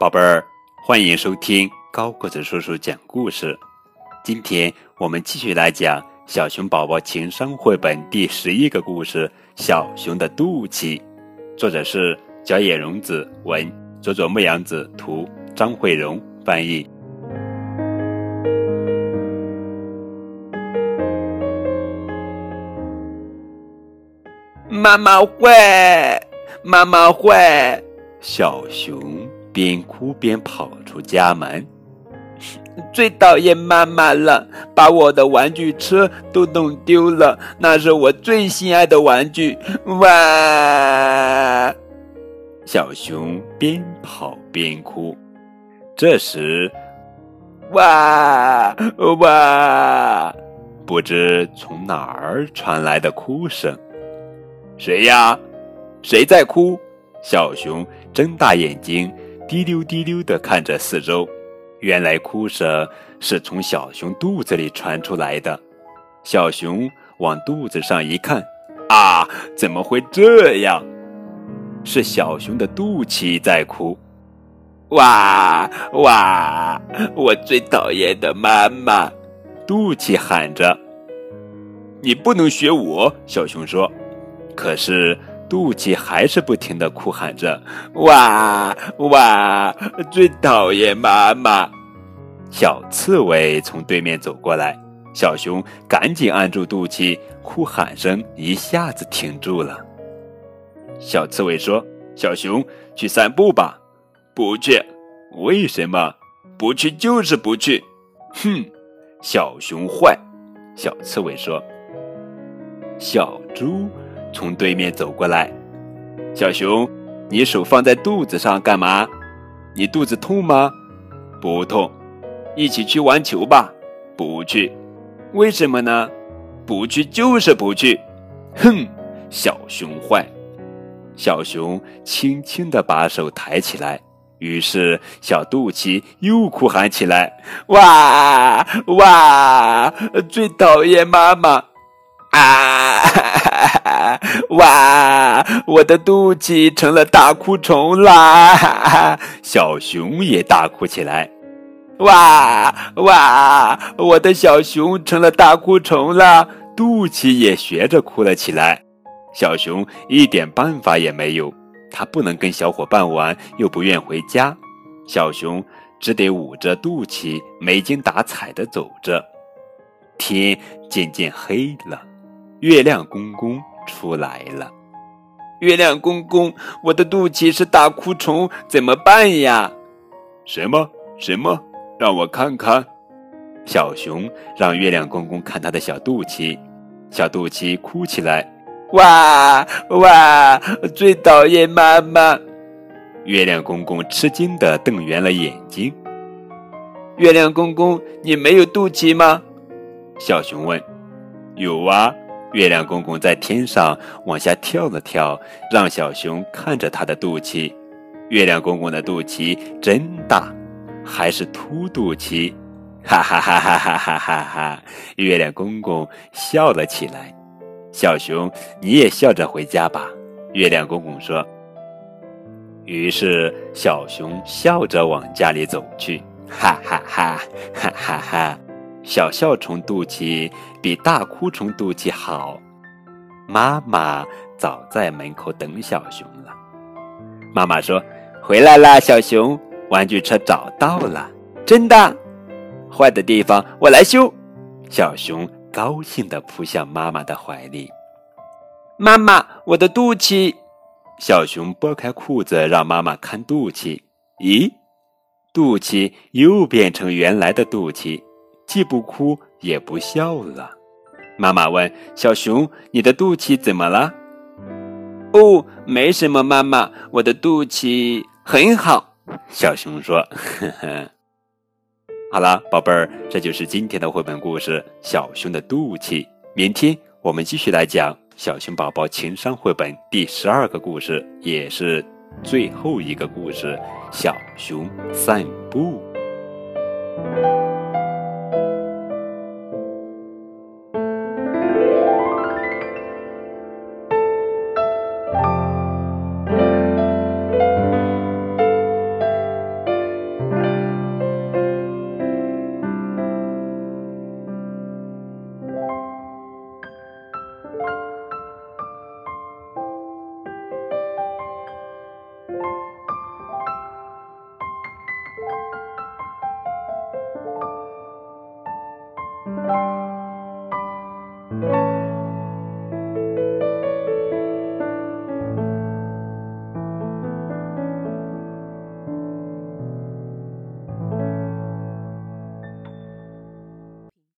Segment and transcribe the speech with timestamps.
[0.00, 0.42] 宝贝儿，
[0.82, 3.54] 欢迎收听高个子叔叔讲故事。
[4.24, 10.98] 今天我们继续来讲《小熊宝宝情商绘本》第十一个故事《小熊的肚脐》，
[11.54, 16.88] 作者是角野荣子文，佐佐木阳子图，张慧荣翻译。
[24.70, 26.18] 妈妈坏，
[26.64, 27.78] 妈妈坏！
[28.22, 28.98] 小熊
[29.52, 31.66] 边哭边跑出家门。
[32.92, 39.58] 最讨厌妈妈了，把我的玩具车都弄丢了，那是我最心爱的玩具。
[39.86, 41.74] 哇！
[42.64, 45.16] 小熊边跑边哭。
[45.96, 46.70] 这时，
[47.72, 48.74] 哇
[49.20, 50.34] 哇！
[50.86, 53.76] 不知从哪儿传来的哭声。
[54.78, 55.38] 谁呀？
[56.02, 56.78] 谁在哭？
[57.22, 59.12] 小熊睁大眼睛，
[59.50, 61.28] 滴溜滴溜地看着四周。
[61.80, 62.86] 原来哭声
[63.18, 65.58] 是从小熊肚子里传出来的。
[66.22, 68.40] 小熊往肚子上一看，
[68.88, 70.80] 啊，怎么会这样？
[71.82, 73.98] 是小熊的肚脐在哭。
[74.90, 76.80] 哇哇！
[77.16, 79.10] 我最讨厌的妈妈，
[79.66, 80.78] 肚脐喊着
[82.00, 83.90] ：“你不能学我。”小熊说。
[84.54, 85.18] 可是
[85.50, 87.60] 肚脐还是不停的哭喊着
[87.94, 89.74] ：“哇哇！
[90.10, 91.68] 最讨厌妈妈！”
[92.50, 94.78] 小刺猬从对面走过来，
[95.12, 99.76] 小熊赶紧按住肚脐，哭喊声一下子停住了。
[101.00, 101.84] 小刺猬说
[102.14, 103.76] ：“小熊，去散步吧。
[104.34, 104.80] ”“不去。
[105.42, 106.14] ”“为什么
[106.56, 107.82] ？”“不去就是不去。
[108.34, 108.64] ”“哼，
[109.20, 110.16] 小熊坏。”
[110.76, 111.60] 小刺猬说。
[112.98, 113.88] 小猪。
[114.32, 115.52] 从对面走过来，
[116.34, 116.88] 小熊，
[117.28, 119.06] 你手放在肚子上干嘛？
[119.74, 120.70] 你肚子痛吗？
[121.40, 121.90] 不痛。
[122.56, 123.72] 一起去玩球吧？
[124.16, 124.72] 不去。
[125.32, 126.08] 为什么呢？
[126.66, 127.98] 不去就是不去。
[128.56, 128.86] 哼，
[129.30, 130.26] 小熊坏。
[131.16, 134.00] 小熊轻轻地把手抬起来，
[134.38, 137.32] 于是小肚脐又哭喊起来：
[137.68, 139.92] 哇哇！
[140.28, 141.62] 最讨厌妈妈
[142.32, 142.69] 啊！
[144.50, 145.46] 哇！
[145.66, 149.18] 我的肚脐成了大哭虫啦！
[149.42, 151.30] 小熊也大哭起来。
[151.98, 153.78] 哇哇！
[153.96, 158.82] 我的小熊成了大哭虫了，肚脐也学着哭了起来。
[159.32, 161.52] 小熊一点办法也没有，
[161.90, 164.56] 它不能跟小伙伴玩，又不愿回家。
[165.06, 165.64] 小熊
[166.00, 169.24] 只得捂着肚脐，没精打采地走着。
[170.18, 170.58] 天
[170.90, 172.02] 渐渐黑了，
[172.60, 173.62] 月亮公公。
[173.90, 174.70] 出来了，
[175.60, 176.52] 月亮公公，
[176.84, 179.70] 我的肚脐是大哭虫，怎么办呀？
[180.44, 181.58] 什么什么？
[181.98, 182.84] 让我看看。
[183.66, 186.58] 小熊让月亮公公看他的小肚脐，
[187.10, 188.50] 小肚脐哭起来，
[188.92, 190.58] 哇哇！
[190.94, 192.38] 最讨厌妈妈。
[193.24, 195.92] 月亮公公吃惊的瞪圆了眼睛。
[197.16, 199.42] 月亮公公，你没有肚脐吗？
[200.18, 200.82] 小熊问。
[201.54, 202.14] 有啊。
[202.52, 205.38] 月亮公公在天上往下跳了跳，
[205.72, 207.72] 让小熊看着他的肚脐。
[208.28, 210.52] 月亮公公的肚脐真大，
[211.04, 212.54] 还是凸肚脐！
[213.02, 214.82] 哈哈哈哈哈哈哈哈！
[215.16, 217.34] 月亮公公笑了起来。
[217.92, 218.50] 小熊，
[218.80, 220.06] 你也笑着回家吧。
[220.52, 221.44] 月亮公公说。
[222.84, 226.22] 于是小熊笑着往家里走去。
[226.48, 227.40] 哈哈哈
[227.72, 228.58] 哈哈哈！
[229.10, 230.48] 小笑虫肚脐
[230.80, 232.60] 比大哭虫肚脐好，
[233.48, 234.24] 妈妈
[234.56, 236.54] 早在门口等小熊了。
[237.52, 238.00] 妈妈说
[238.40, 239.58] ：“回来啦，小熊，
[239.90, 241.28] 玩具车找到了，
[241.66, 242.16] 真的。
[242.88, 244.32] 坏的地方我来修。”
[244.88, 247.90] 小熊高兴地扑向妈妈的怀里。
[248.96, 250.54] 妈妈，我的肚脐。
[251.18, 254.00] 小熊拨开裤子让妈妈看肚脐。
[254.38, 254.70] 咦，
[255.52, 258.22] 肚脐又变成原来的肚脐。
[258.70, 260.70] 既不哭也不笑了，
[261.36, 264.14] 妈妈问小熊：“你的肚脐怎么了
[265.34, 269.16] ？”“哦，没什么，妈妈，我的肚脐很好。”
[269.50, 270.20] 小熊说。
[270.30, 271.10] “呵呵。”
[272.30, 276.24] 好了，宝贝儿，这就是今天的绘本故事《小熊的肚脐》。
[276.54, 282.04] 明天我们继续来讲《小熊宝宝情商绘本》第十二个故事，也是
[282.40, 283.76] 最后一个故事——
[284.12, 286.00] 小熊散步。